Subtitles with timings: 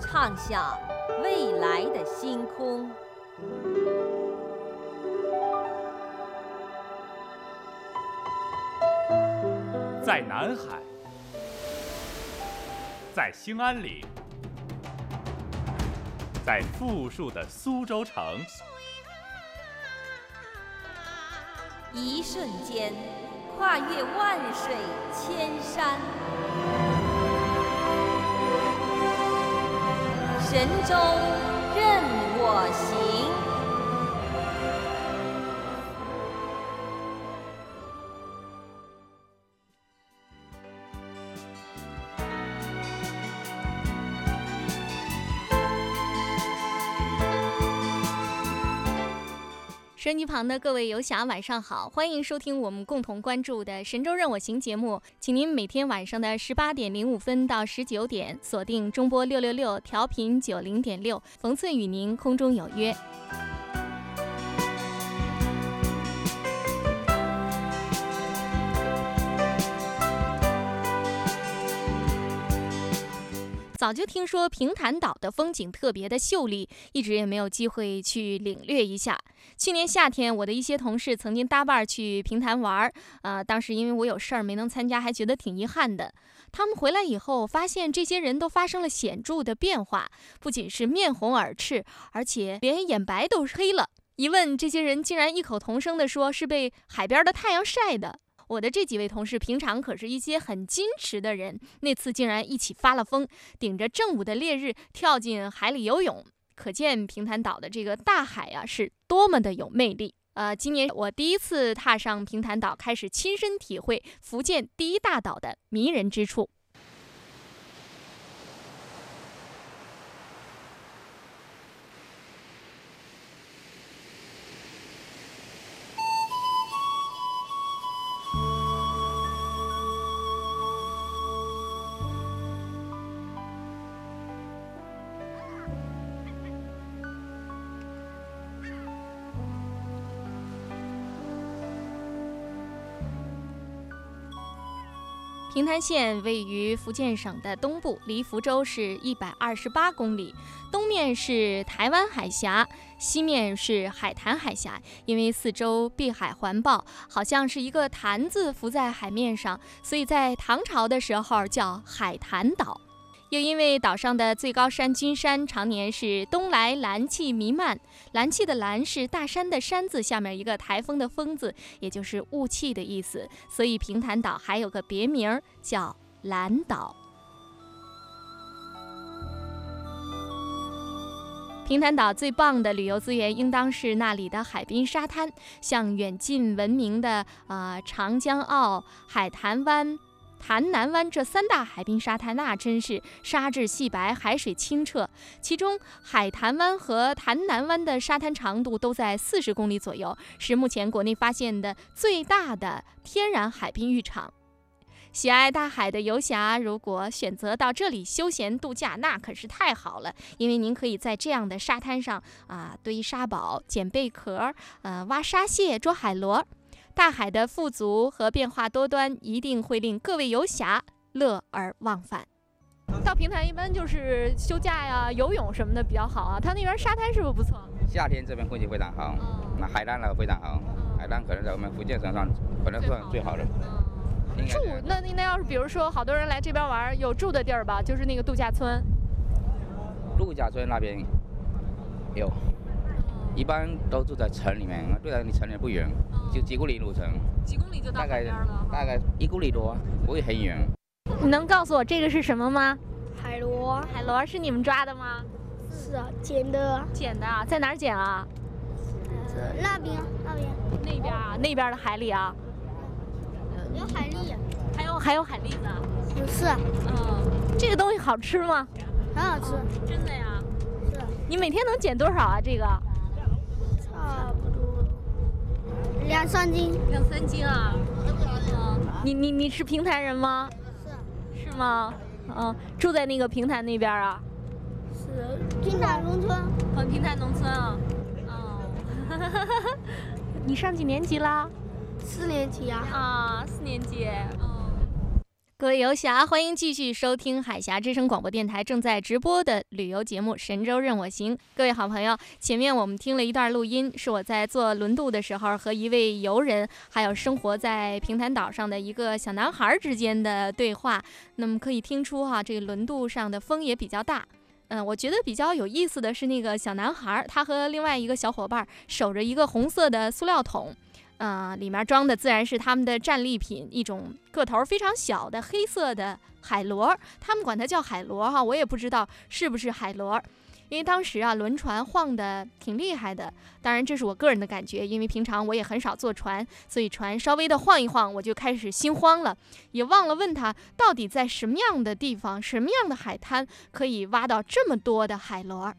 [0.00, 0.78] 畅想
[1.22, 2.90] 未来的星空。
[10.04, 10.78] 在南海，
[13.14, 14.04] 在兴安岭，
[16.44, 18.22] 在富庶的苏州城，
[21.94, 22.92] 一瞬间
[23.56, 24.74] 跨越万水
[25.14, 25.98] 千山，
[30.52, 30.94] 神州
[31.74, 32.02] 任
[32.36, 33.31] 我行。
[50.12, 51.88] 收音机旁的各位游侠，晚上好！
[51.88, 62.94] 欢迎收听我们共同关注的《神州任我行》节目，请您每天晚上的十八点零五分到十九点锁定中波六六六调频九零点六，冯翠与您空中有约。
[73.82, 79.18] 早就听说平潭岛的风景特别的秀丽，一直也没有机会去领略一下。
[79.58, 86.14] 去年夏天，我的一些同事曾经搭伴去平潭玩儿，啊，当时因为我有事儿没能参加，还觉得挺遗憾的。
[86.52, 90.08] 他们回来以后，发现这些人都发生了显著的变化，
[90.38, 93.88] 不仅是面红耳赤，而且连眼白都黑了。
[94.14, 98.20] 一问，这些人竟然异口同声地说是被海边的太阳晒的。
[98.52, 103.26] 我的这几位同事平常可是一些很矜持的人，那次竟然一起发了疯，
[103.58, 106.22] 顶着正午的烈日跳进海里游泳，
[106.54, 110.14] 可见平潭岛的这个大海啊是多么的有魅力。
[110.34, 116.50] 呃，今年我第一次踏上平潭岛，开始亲身体会福建第一大岛的迷人之处。
[145.52, 150.34] 平潭县位于福建省的东部，离福州是一百二十八公里。
[150.70, 152.66] 东面是台湾海峡，
[152.98, 154.80] 西面是海坛海峡。
[155.04, 162.80] 因为四周碧海环抱，好像是一个坛子浮在海面上，所以在唐朝的时候叫海坛岛。
[163.32, 167.80] 又因为岛上的最高山君山常年是东来蓝气弥漫，
[168.12, 176.94] 蓝气的蓝是大山的山字下面一个台风的风字，也就是雾气的意思，所以平潭岛还有个别名叫蓝岛。
[181.66, 185.32] 平潭岛最棒的旅游资源应当是那里的海滨沙滩，
[185.62, 189.98] 像远近闻名的啊长江澳、海坛湾。
[190.44, 195.08] 潭南湾这三大海滨沙滩，那真是沙质细白，海水清澈。
[195.40, 204.34] 其中，海潭湾和潭南湾的沙滩长度都在四十公里左右，是目前国内发现的最大的天然海滨浴场。
[205.12, 216.44] 喜爱大海的游侠，如果选择到这里休闲度假，那可是太好了，因为您可以在这样的沙滩上啊堆沙堡、捡贝壳、呃挖沙蟹、捉海螺。
[216.94, 222.26] 大海的富足和变化多端，一定会令各位游侠乐而忘返。
[223.02, 226.38] 到平潭一般就是休假呀、游泳什么的比较好啊。
[226.38, 227.58] 它那边沙滩是不是不错？
[227.88, 229.14] 夏天这边空气非常好，
[229.58, 230.60] 那海滩呢非常好，
[230.98, 232.28] 海滩可能在我们福建省上
[232.64, 233.44] 可能算最好的。
[234.46, 237.80] 住那那要是比如说好多人来这边玩，有住的地儿吧？
[237.82, 238.82] 就是那个度假村。
[240.18, 241.04] 度假村那边
[242.14, 242.30] 有。
[243.34, 245.88] 一般都住在城里面，对离城里不远，
[246.32, 247.04] 就几公里路程。
[247.44, 248.66] 几公里就到海边了。
[248.70, 250.58] 大概一公里多，不会很远。
[251.20, 252.76] 你能告诉我这个是什么吗？
[253.20, 253.80] 海螺。
[253.92, 255.24] 海螺是你们抓的吗？
[255.70, 256.84] 是啊，捡的。
[256.92, 258.26] 捡的，在哪儿捡啊？
[259.62, 260.48] 那边，那边。
[260.84, 262.34] 那边啊，那边的海里啊。
[263.74, 264.36] 有海蛎。
[264.76, 265.58] 还有还有海蛎子。
[266.14, 266.44] 不是，
[266.88, 268.66] 嗯，这个东西好吃吗？
[269.14, 269.52] 很好吃，
[269.86, 270.42] 真的呀？
[270.92, 272.40] 是你每天能捡多少啊？
[272.40, 272.66] 这个
[274.02, 274.84] 差不多
[276.06, 276.78] 两三斤。
[276.90, 277.74] 两三斤啊。
[277.74, 280.48] 嗯，你你你是平潭人吗？
[281.34, 281.94] 是是吗？
[282.34, 284.20] 嗯，住在那个平潭那边啊？
[284.94, 286.38] 是，平潭农村
[286.76, 287.76] 哦，平潭农村啊。
[288.28, 288.60] 哦，
[290.46, 291.48] 你上几年级啦？
[291.98, 292.84] 四年级啊。
[292.92, 294.08] 啊，四年级。
[295.62, 301.36] 各位游侠，欢迎继续收听海峡之声广播电台正在直播的旅游节目《神州任我行》。
[301.54, 311.00] 各位好朋友，前面我们听了一段录音，是我在坐轮渡的时候和一位游人，还有生活在平潭岛上的一个小男孩之间的对话。
[311.36, 314.26] 那么可以听出哈、这个轮渡上的风也比较大。
[314.66, 320.74] 嗯，我觉得比较有意思的是那个小男孩，他和另外一个小伙伴守着一个红色的塑料桶。
[321.22, 330.20] 啊、里面装的自然是他们的战利品，一种个头非常小的黑色的海螺，他们管它叫海螺哈，我也不知道是不是海螺，
[330.68, 339.36] 因为当时啊轮船晃的挺厉害的，当然这是我个人的感觉，因为平常我也很少坐船，所以船稍微的晃一晃，我就开始心慌了，
[339.70, 345.72] 也忘了问他到底在什么样的地方、什么样的海滩可以挖到这么多的海螺。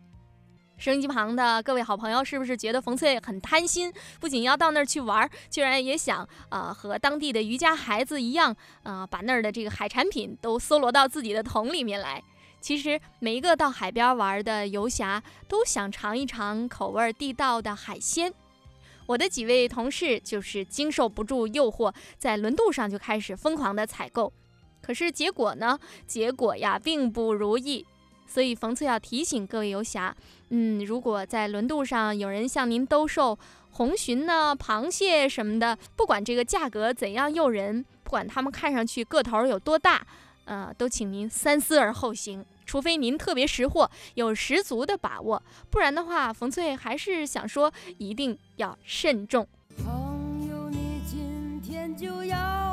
[0.83, 3.89] 收音机旁的各位好朋友，是不是觉得冯翠很贪心？
[4.19, 8.53] 不仅要到那儿去玩儿，居然也想啊、和当地的渔家孩子一样
[8.83, 12.21] 啊、把那儿的这个海产品都搜罗到自己的桶里面来。
[12.59, 18.33] 其实每一个到海边玩的游侠都想尝一尝口味地道的海鲜。
[19.06, 24.33] 我的几位同事就是经受不住诱惑，在轮渡上就开始疯狂的采购。
[24.81, 25.80] 可是结果呢？
[26.06, 27.85] 结果呀，并不如意。
[28.27, 30.15] 所以冯翠要提醒各位游侠，
[30.49, 33.37] 嗯，如果在轮渡上有人向您兜售
[33.71, 40.05] 红鲟呢、螃蟹什么的，不管这个价格怎样诱人，不管他们看上去个头有多大，
[40.45, 42.45] 呃，都请您三思而后行。
[42.65, 49.45] 除非您特别识货，有十足的把握，不然的话，冯翠还是想说，一定要慎重。
[49.83, 52.72] 朋友，你今天就要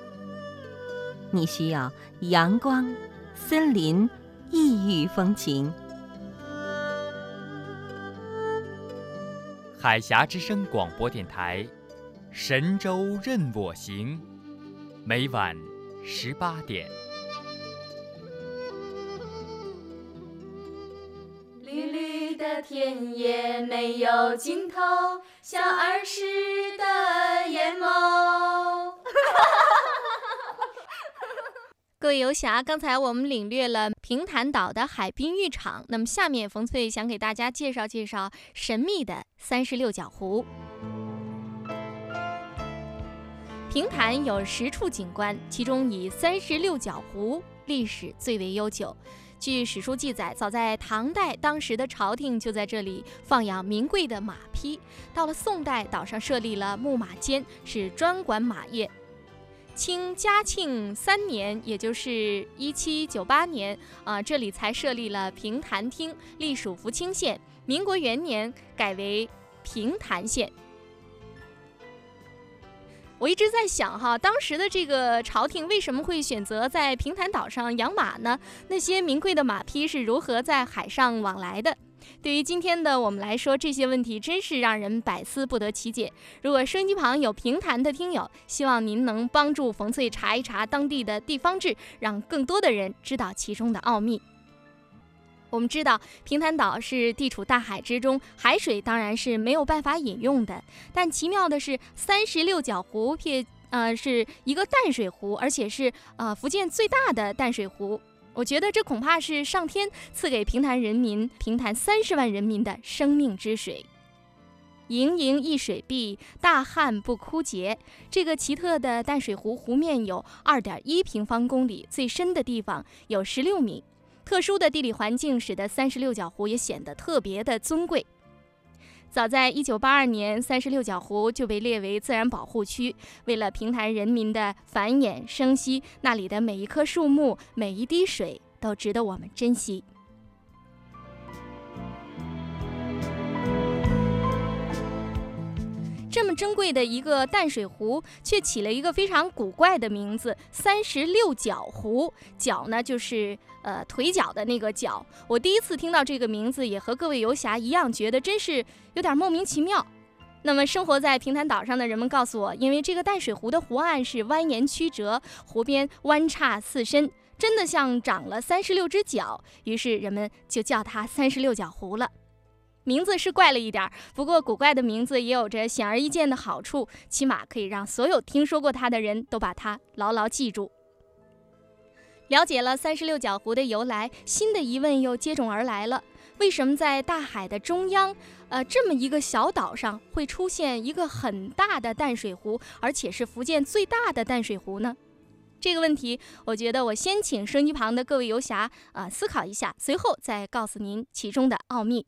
[1.31, 2.93] 你需要阳光、
[3.33, 4.09] 森林、
[4.51, 5.73] 异域风情。
[9.79, 11.65] 海峡之声广播电台，
[12.31, 14.21] 神州任我行，
[15.03, 15.57] 每晚
[16.05, 16.87] 十八点。
[21.63, 24.75] 绿绿的田野没有尽头，
[25.41, 26.21] 像儿时
[26.77, 28.50] 的眼眸。
[32.01, 40.43] 各位游侠，刚才我们领略了平潭岛的海滨浴场，那么下面冯翠想给大家介绍介绍神秘的三十六角湖。
[43.69, 48.97] 平潭有十处景观，其中以三十六角湖历史最为悠久。
[49.39, 54.79] 据史书记载，早在唐代，当时的朝廷就在这里放养名贵的马匹。
[55.13, 58.89] 到了宋代，岛上设立了牧马监，是专管马业。
[59.81, 67.41] 清嘉庆三年，也就是一七九八年，啊、这里才设立了平潭厅，隶属福清县。
[67.65, 69.27] 民国元年改为
[69.63, 70.51] 平潭县。
[73.17, 78.39] 我一直在想哈，当时的这个朝廷为什么会选择在平潭岛上养马呢？
[78.67, 81.75] 那些名贵的马匹是如何在海上往来的？
[82.21, 86.11] 对于今天的我们来说，这些问题真是让人百思不得其解。
[86.41, 94.21] 如果收音机旁有平潭的听友，希望您能帮助冯翠查一查当地的地方志，让更多的人知道其中的奥秘。
[95.49, 100.63] 我们知道，平潭岛是地处大海之中，海水当然是没有办法饮用的。
[100.93, 107.99] 但奇妙的是，三十六角湖撇呃是一个淡水湖，而且是呃福建最大的淡水湖。
[108.33, 113.85] 我觉得这恐怕是上天赐给平潭人民、平潭三十万人民的生命之水。
[114.87, 117.77] 盈盈一水碧，大旱不枯竭。
[118.09, 123.83] 这个奇特的淡水湖湖面有二点一平方公里，最深的地方有十六米。
[124.25, 128.05] 特殊的地理环境使得三十六角湖也显得特别的尊贵。
[129.11, 132.95] 早在一九八二年，三十六角湖就被列为自然保护区。
[133.25, 139.83] 为了平潭人民的繁衍生息，那里的每一棵树木、每一滴水都值得我们珍惜。
[146.31, 152.11] 么珍贵的一个淡水湖，却起了一个非常古怪的名字——三十六角湖。
[152.37, 155.05] 角呢，就是呃腿脚的那个角。
[155.27, 159.85] 我第一次听到这个名字，也和各位游侠一样，觉得真是有点莫名其妙。
[160.43, 172.09] 那么，生活在平潭岛上的人们告诉我，因为这个淡水湖的湖岸是蜿蜒曲折，湖边弯叉四伸，真的像长了三十六只脚，于是人们就叫它三十六角湖了。
[172.83, 180.71] 名字是怪了一点儿，不过古怪的名字也有着显而易见的好处，起码可以让所有听说过它的人都把它牢牢记住。
[182.27, 186.01] 了解了三十六角湖的由来，新的疑问又接踵而来了：
[186.37, 188.15] 为什么在大海的中央，
[188.47, 194.95] 呃，这么一个小岛上会出现一个很大的淡水湖，而且是福建最大的淡水湖呢？
[195.59, 202.07] 这个问题，我觉得我先请收音旁的各位游侠啊思考一下，随后再告诉您其中的奥秘。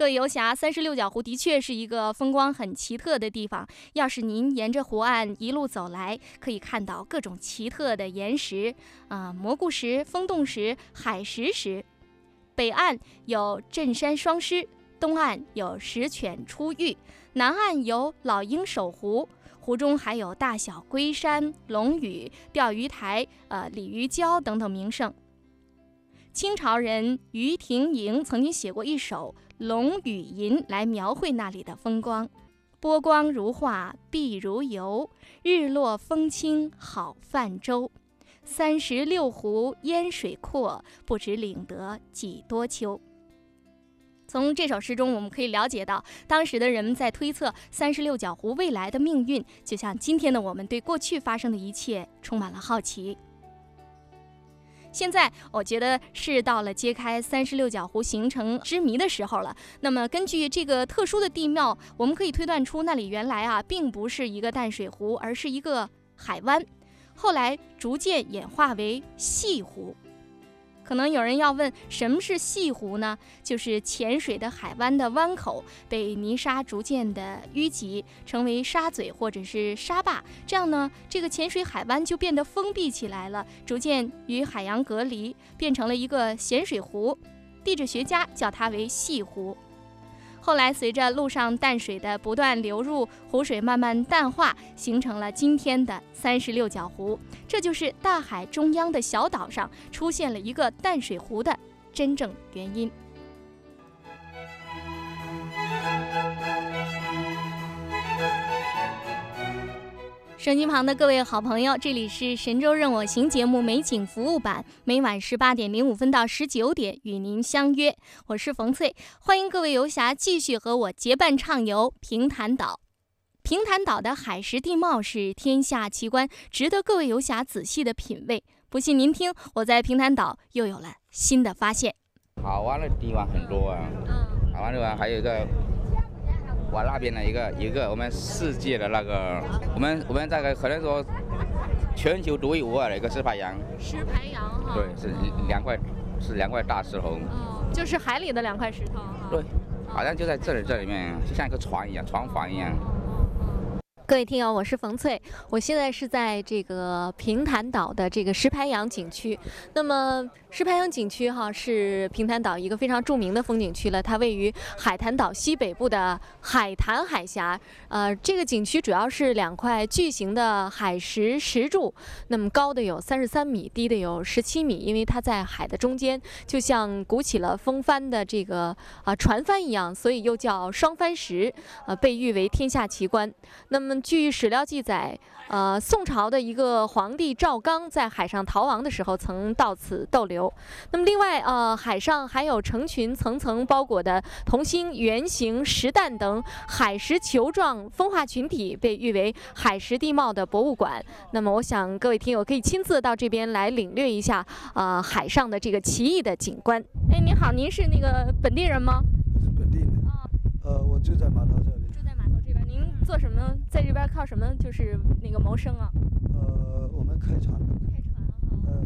[0.00, 3.68] 各位游侠，三十六角湖的确是一个风光很奇特的地方。
[3.92, 8.74] 要是您沿着湖岸一路走来，可以看到各种奇特的岩石，
[9.08, 11.84] 啊，蘑菇石、风洞石、海石石。
[12.54, 14.66] 北岸有镇山双狮，
[14.98, 16.96] 东岸有石犬出浴，
[17.34, 19.28] 南岸有老鹰守湖。
[19.60, 25.12] 湖中还有大小龟山、龙屿、钓鱼台、呃鲤鱼礁等等名胜。
[26.32, 29.34] 清朝人于廷莹曾经写过一首。
[29.66, 32.26] 《龙与吟》来描绘那里的风光，
[32.80, 35.10] 波光如画，碧如油，
[35.42, 37.90] 日落风清好泛舟。
[38.42, 42.98] 三十六湖烟水阔，不知领得几多秋。
[44.26, 53.18] 从这首诗中，我们可以了解到，当时的人们在推测三十六角湖未来的命运，就像今天的我们对过去发生的一切充满了好奇。
[54.92, 59.54] 现在我觉得是到了揭开三十六角湖形成之谜的时候了。
[59.80, 66.64] 那么根据这个特殊的地貌，我们可以推断出那里原来啊并不是一个淡水湖，而是一个海湾，
[67.14, 69.94] 后来逐渐演化为细湖。
[70.90, 73.16] 可能有人要问，什么是细湖呢？
[73.44, 87.16] 就是浅水的海湾的湾口被泥沙逐渐的淤积，成为沙嘴或者是沙坝，这样呢，这个浅水海湾就变得封闭起来了，逐渐与海洋隔离，变成了一个咸水湖。
[87.62, 89.56] 地质学家叫它为细湖。
[90.40, 97.18] 后来，随着路上淡水的不断流入，湖水慢慢淡化，形成了今天的三十六角湖。
[97.46, 101.56] 这就是大海中央的小岛上出现了一个淡水湖的
[101.92, 102.90] 真正原因。
[110.40, 117.94] 手机旁的各位好朋友，这里是《神州任我行》节目美景服务版，每晚十八点零五分到十九点与您相约。
[118.28, 122.80] 我是冯翠，欢迎各位游侠继续和我结伴畅游平潭岛。
[123.42, 128.42] 平潭岛的海蚀地貌是天下奇观，值得各位游侠仔细的品味。
[128.70, 131.94] 不信您听，我在平潭岛又有了新的发现。
[132.42, 133.78] 好玩的地方很多啊，
[134.54, 135.46] 好玩的地方还有一个。
[136.72, 139.42] 我那边的一个一个我们世界的那个，
[139.74, 141.04] 我们我们这个可能说
[141.96, 143.54] 全球独一无二的一个石排羊。
[143.78, 144.42] 石排洋
[144.74, 145.12] 对，是
[145.48, 145.76] 两块，
[146.20, 147.18] 是两块大石头。
[147.30, 149.00] 哦，就是海里的两块石头。
[149.30, 149.42] 对，
[149.88, 152.70] 好像就在这里这里面，就像一个船一样，船房一样。
[154.10, 159.38] 各位听友，我是冯翠，我现在是在这个平潭岛的这个石排洋景区。
[159.74, 167.58] 那么石排洋景区哈是平潭岛一个非常著名的风景区了，它位于海坛岛西北部的海坛海峡。
[167.86, 171.94] 呃，这个景区主要是两块巨型的海石石柱，
[172.26, 181.54] 那么高的有三十三米，低的有十七米，因为它在海的中间，就像鼓起了风帆的这个啊船帆一样，所以又叫双帆石，
[181.86, 183.32] 呃，被誉为天下奇观。
[183.68, 190.52] 那么据史料记载，呃，宋朝的一个皇帝赵刚在海上逃亡的时候，曾到此逗留。
[190.92, 201.04] 那么，另外，呃，海上还有成群层层包裹的同心圆形石蛋等海石球状风化群体，被誉为海蚀地貌的博物馆。
[201.32, 206.82] 那么，我想各位听友可以亲自到这边来领略一下，呃，海上的这个奇异的景观。
[207.12, 209.00] 哎，您好，您是那个本地人吗？
[209.34, 209.88] 我是本地人。
[210.62, 211.79] 呃，我就在码头这边。
[213.10, 213.52] 做什么？
[213.68, 214.54] 在这边靠什么？
[214.60, 215.90] 就是那个谋生啊？
[216.32, 217.58] 呃，我们开船。
[217.90, 218.78] 开船啊。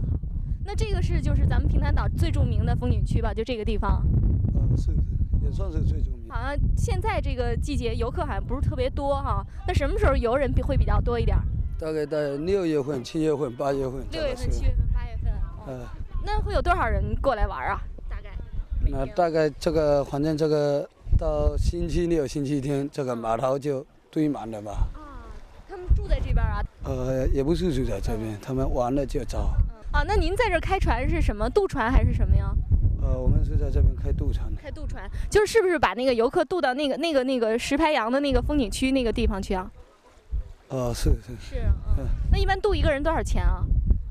[0.65, 3.35] 那这个是就是咱们平潭岛最著名的风景区吧？
[3.35, 4.03] 就这个地方。
[4.55, 4.93] 呃，是
[5.43, 6.27] 也算是最著名。
[6.31, 9.45] 好像现在这个季节游客好像不是特别多哈。
[9.69, 11.37] 那什么时候游人比会比较多一点？
[11.79, 14.03] 大概在六月份、七月份、八月份。
[14.11, 15.33] 六月份、七月份、八月份。
[15.67, 15.87] 呃。
[16.25, 17.83] 那会有多少人过来玩啊？
[18.09, 18.31] 大概。
[18.91, 20.89] 那大概这个反正这个
[21.19, 23.87] 到星期六、星期天，这个码头就。
[24.15, 24.87] 堆满了吧？
[24.95, 25.27] 啊，
[25.69, 26.63] 他们住在这边啊？
[26.85, 29.51] 呃，也不是住在这边，他们玩了就走。
[29.91, 31.51] 啊，那您在这开船是什么？
[31.51, 32.55] 渡船还是什么呀？
[33.03, 34.63] 呃，我们是在这边开渡船的。
[34.63, 39.69] 开渡船，就是是不是把那个游客渡到那个那个那个石牌洋的那个风景区那个地方去啊？
[40.69, 41.57] 哦，是是是。
[41.99, 42.07] 嗯。
[42.31, 43.65] 那一般渡一个人多少钱啊？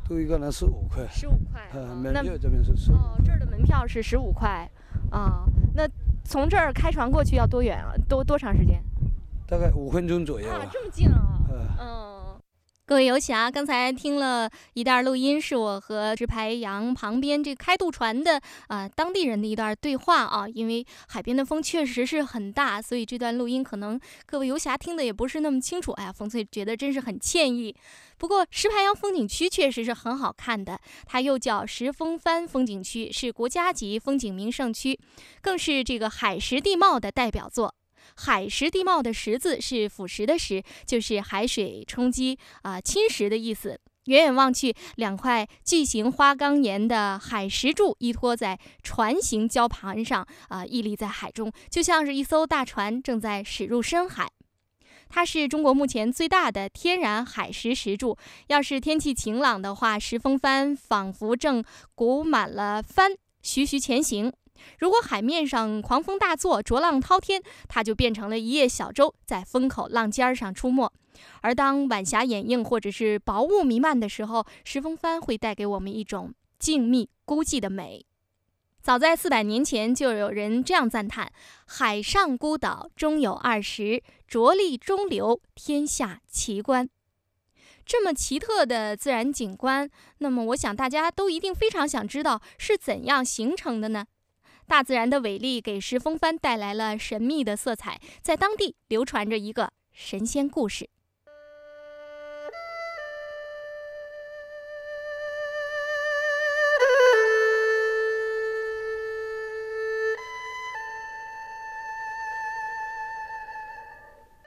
[0.06, 1.08] 渡一个人十五块。
[1.08, 1.62] 十五块。
[1.72, 2.92] 呃，门票这边是十。
[2.92, 4.70] 哦，这儿的门票是十五块。
[5.12, 5.88] 啊，那
[6.26, 7.94] 从这儿开船过去要多远啊？
[8.10, 8.84] 多多长时间？
[9.48, 11.38] 大概五分钟左右啊，这么近啊！
[11.80, 12.42] 嗯，
[12.86, 20.48] 各位游侠，刚才听了一段录音，是我和石排洋旁边这开渡船的啊当地人的一段对话啊。
[20.48, 25.92] 因为海边的风确实是很大，所以这段录音可能各位游侠听的也不是那么清楚。
[25.94, 27.76] 哎呀，冯翠觉得真是很歉意。
[28.18, 35.00] 不过石排洋风景区确实是很好看的，它又叫石峰帆风景区，是国家级风景名胜区，
[35.42, 37.76] 更是这个海蚀地貌的代表作。
[38.16, 43.80] 海蚀地貌的“蚀”字是腐蚀的“蚀”，就是海水冲击啊侵蚀的意思。
[44.06, 54.30] 远远望去，两块巨型花岗岩的海石柱依托在船形礁盘上，啊，屹立在海中，就像是一艘大船正在驶入深海。
[55.08, 58.18] 它是中国目前最大的天然海蚀石柱。
[58.48, 61.64] 要是天气晴朗的话，石峰帆仿佛正
[61.96, 64.34] 鼓满了帆，徐徐前行。
[64.80, 70.92] 如果海面上狂风大作，浊浪滔天，它就变成了一叶小舟，在风口浪尖上出没。
[71.42, 78.06] 而当晚霞掩映或者是薄雾弥漫的时候，石峰帆会带给我们一种静谧孤寂的美。
[78.82, 81.32] 早在四百年前，就有人这样赞叹
[81.66, 86.90] ：“海上孤岛终有二十，着力中流，天下奇观。”
[87.86, 94.06] 这么奇特的自然景观，那么我想大家都一定非常想知道是怎样形成的呢？
[94.68, 100.90] 大自然的伟力给石峰帆带来了神秘的色彩，在当地流传着一个神仙故事。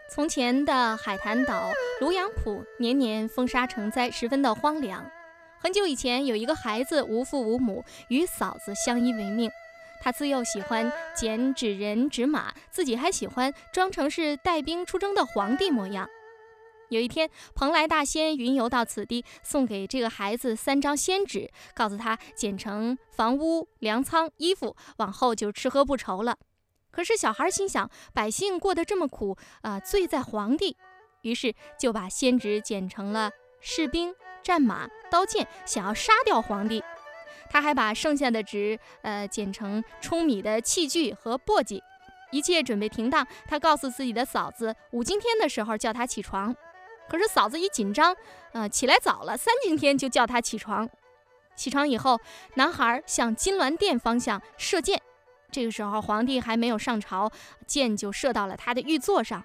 [0.09, 5.05] 从前的海坛岛卢阳浦年年风沙成灾，十分的荒凉。
[5.61, 9.50] 很久以前，有一个孩子无父无母，与嫂子相依为命。
[10.07, 16.09] 他自幼喜欢剪纸人、纸马，自己还喜欢装成是带兵出征的皇帝模样。
[16.90, 26.38] 有一天，蓬莱大仙云游到此地，送给这个孩子三张仙纸，告诉他剪成房屋、粮仓、衣服，往后就吃喝不愁了。
[26.92, 30.77] 可是小孩心想，百姓过得这么苦，啊，罪在皇帝，
[31.23, 36.81] 于是就把仙纸剪成了士兵、战马、刀剑，想要杀掉皇帝。
[37.48, 41.80] 他还把剩下的纸，呃，剪成舂米的器具和簸箕。
[42.32, 46.54] 一切准备停当，他告诉自己的嫂子，五更天的时候叫他起床。
[47.09, 48.14] 可是嫂子一紧张，
[48.52, 50.88] 呃，起来早了，三更天就叫他起床。
[51.54, 52.20] 起床以后，
[52.54, 55.00] 男孩向金銮殿方向射箭。
[55.52, 57.30] 这个时候，皇帝还没有上朝，
[57.66, 59.44] 箭就射到了他的玉座上。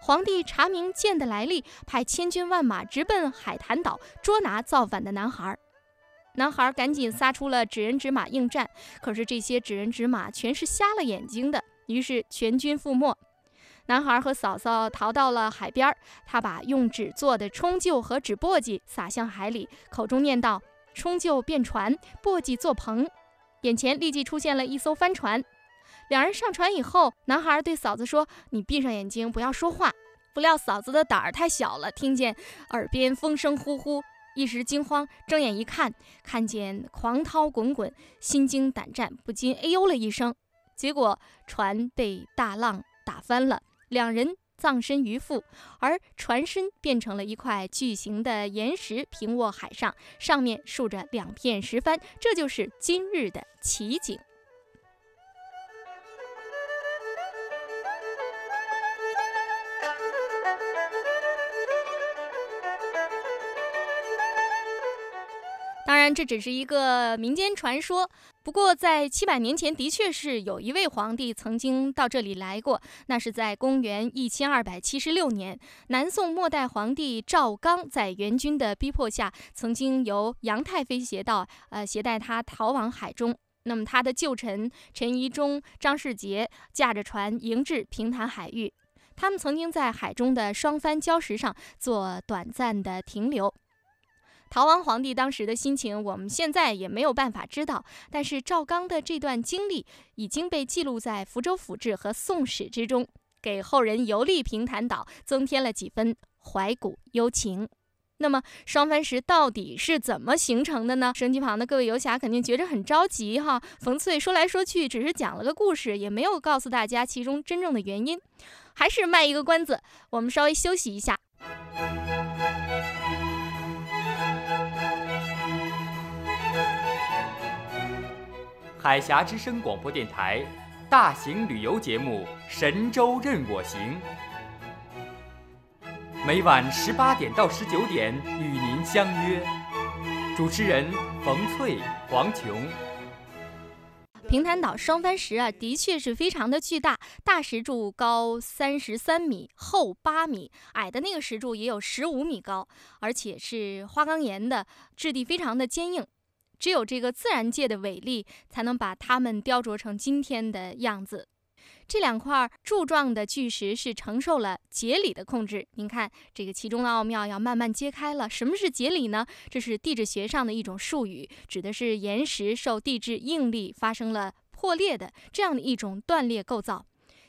[0.00, 5.56] 皇帝查明箭的来历，派千军万马直奔海坛岛，捉拿造反的男孩。
[6.38, 8.70] 男孩赶紧撒出了纸人纸马应战，
[9.02, 13.14] 可是这些纸人纸马全是瞎了眼睛的，于是全军覆没。
[13.86, 15.92] 男孩和嫂嫂逃到了海边，
[16.24, 20.62] 他把用纸做的冲臼和纸簸箕撒向海里，口中念道
[20.94, 23.08] ：“冲臼变船，簸箕做棚。”
[23.62, 25.42] 眼前立即出现了一艘帆船。
[26.08, 29.90] 两人上船以后，男孩对嫂子说：“你闭上眼睛，不要说话。”
[30.32, 32.36] 不料嫂子的胆儿太小了，听见
[32.70, 34.00] 耳边风声呼呼，
[34.38, 40.32] 一时惊慌，睁眼一看，看见狂涛滚滚，心惊胆战，不禁哎呦了一声。
[40.76, 45.42] 结果船被大浪打翻了，两人葬身鱼腹，
[45.80, 54.16] 而船身变成了一块巨型的岩石，平卧海上，上面竖着两片石帆，这就是今日的奇景。
[66.14, 68.08] 这只是一个民间传说。
[68.42, 72.80] 不过，在七百年前，的确是有一位皇帝曾经到这里来过。
[73.06, 83.36] 那是在公元一千二百七十六年，南宋末代皇帝赵刚在元军的逼迫下，曾经由杨太妃携到，呃，携带他逃往海中。
[83.64, 88.72] 那么，他的旧臣陈宜中、张世杰驾着船迎至平潭海域，
[89.14, 93.52] 他们曾经在海中的双帆礁石上做短暂的停留。
[94.50, 97.84] 逃亡皇帝当时的心情，我们现在也没有办法知道。
[98.10, 99.84] 但是赵刚的这段经历
[100.14, 103.06] 已经被记录在《福州府志》和《宋史》之中，
[103.42, 107.68] 给后人游历平潭岛增添了几分怀古幽情。
[108.20, 111.12] 那么双帆石到底是怎么形成的呢？
[111.14, 113.62] 升机旁的各位游侠肯定觉着很着急哈。
[113.78, 118.18] 冯翠说来说去只是讲了个故事，也没有告诉大家其中真正的原因，
[118.74, 119.80] 还是卖一个关子。
[120.10, 121.16] 我们稍微休息一下。
[128.80, 130.40] 海峡之声广播电台
[130.88, 134.00] 大型旅游节目《神州任我行》，
[136.24, 139.44] 每晚十八点到十九点与您相约。
[140.36, 140.88] 主持人
[141.24, 142.64] 冯翠、黄琼。
[144.28, 152.68] 平潭岛双帆石啊，的确是非常的巨大，大石柱高三十三米，厚八米，矮的那个石柱也有十五米高，
[153.00, 154.64] 而且是花岗岩的，
[154.96, 156.06] 质地非常的坚硬。
[156.58, 161.28] 只有这个自然界的伟力，才能把它们雕琢成今天的样子。
[161.86, 165.66] 这两块柱状的巨石是承受了节理的控制。
[165.74, 168.28] 您看，这个其中的奥妙要慢慢揭开了。
[168.28, 169.24] 什么是节理呢？
[169.48, 176.84] 这是地质学上的一种术语，指的是岩石受地质应力发生了破裂的这样的一种断裂构造。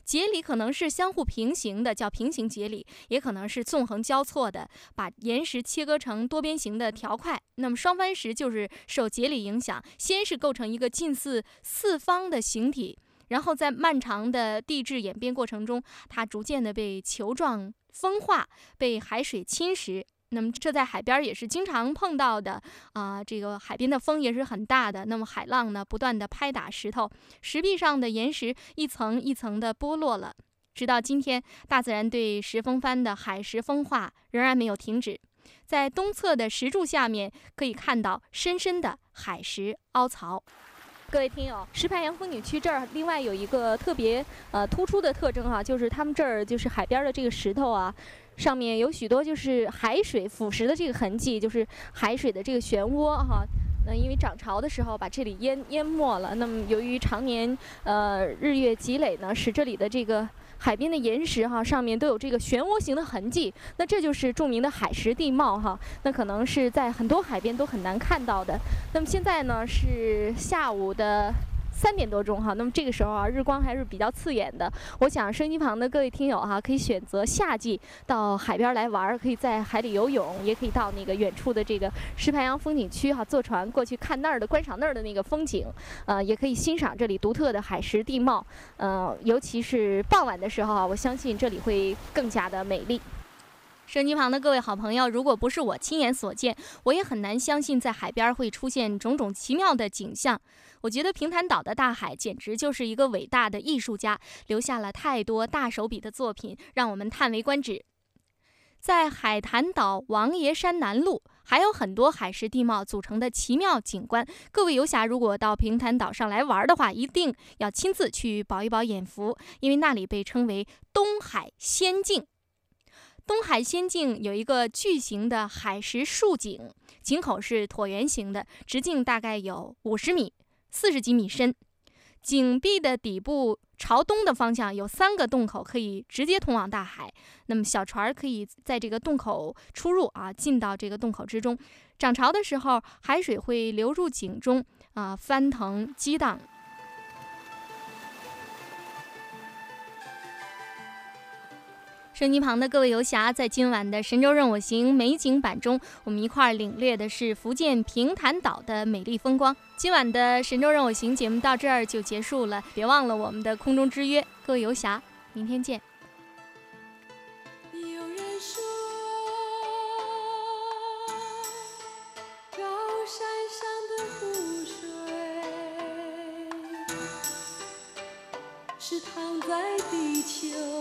[0.09, 7.39] 节理可能是相互平行的，叫平行节理；也可能是纵横交错的，把岩石切割成多边形的条块。
[7.57, 20.03] 那么双帆石就是受节理影响，先是构成一个近似四方的形体，然后在漫长的地质演变过程中，它逐渐的被球状风化，被海水侵蚀。
[20.31, 22.61] 那么这在海边也是经常碰到的
[22.93, 27.09] 啊，这个海边的风也是很大的，那么海浪呢不断的拍打石头，
[27.41, 30.31] 石壁上的岩石一层一层的剥落了，
[30.75, 35.19] 直到今天，大自然对石峰帆的海蚀风化仍然没有停止，
[35.65, 40.43] 在东侧的石柱下面可以看到深深的海蚀凹槽。
[41.09, 47.91] 各位听友，石排洋风景区这儿另外有一个特别呃突出的特征哈，就是他们这儿就是海边的这个石头啊。
[48.39, 53.43] 上面有许多就是海水腐蚀的这个痕迹，就是海水的这个漩涡哈。
[53.85, 60.25] 那因为涨潮的时候把这里淹淹没了，那么由于常年呃日月积累呢，使这里的这个
[60.57, 63.53] 海边的岩石哈上面都有这个漩涡形的痕迹。
[63.75, 65.77] 那这就是著名的海蚀地貌哈。
[66.03, 68.57] 那可能是在很多海边都很难看到的。
[68.93, 71.33] 那么现在呢是下午的。
[71.79, 74.69] 三点多钟哈，那么这个时候啊，日光还是比较刺眼的。
[74.99, 85.65] 我想收音机旁的各位听友哈，可以选择夏季到海边来玩，可以在海里游泳，也可以到那个远处的这个石排洋风景区哈，坐船过去看那儿的观赏那儿的那个风景，
[86.05, 88.45] 呃，也可以欣赏这里独特的海蚀地貌。
[88.75, 92.99] 呃，尤其是傍晚的时候啊，我相信这里会更加的美丽。
[93.89, 100.39] 收音机旁的各位好朋友，如果不是我亲眼所见，我也很难相信在海边会出现种种奇妙的景象。
[100.81, 107.83] 我觉得平潭岛的大海简直就是一个伟大的艺术家，留下了太多大手笔的作品，让我们叹为观止。
[108.79, 114.23] 在海坛岛王爷山南麓，还有很多海蚀地貌组成的奇妙景观。
[114.51, 122.27] 各位游侠如果到平潭岛上来玩的话，一定要亲自去饱一饱眼福，因为那里被称为东海仙境。
[123.29, 126.67] 东海仙境有一个巨型的海蚀竖井，
[127.03, 130.33] 井口是椭圆形的，直径大概有五十米。
[130.71, 131.53] 四十几米深，
[132.23, 137.07] 井壁的底部朝东的方向有三个洞口，可以直接通往大海。
[137.45, 141.55] 那么小船可以在这个洞口出入啊，进到这个洞口之中。
[141.99, 144.65] 涨潮的时候，海水会流入井中
[144.95, 146.39] 啊，翻腾激荡。
[152.19, 159.55] 收音机旁的各位游侠，在今晚的《神州任我行》美景版中，我们一块儿领略的是福建平潭岛的美丽风光。
[159.77, 165.01] 今晚的《神州任我行》节目到这儿就结束了，别忘了我们的空中之约，各位游侠，
[165.31, 165.79] 明天见。
[167.71, 168.61] 有人说，
[172.57, 172.61] 高
[173.07, 174.25] 山上的湖
[174.65, 174.75] 水
[178.77, 180.78] 是躺在地球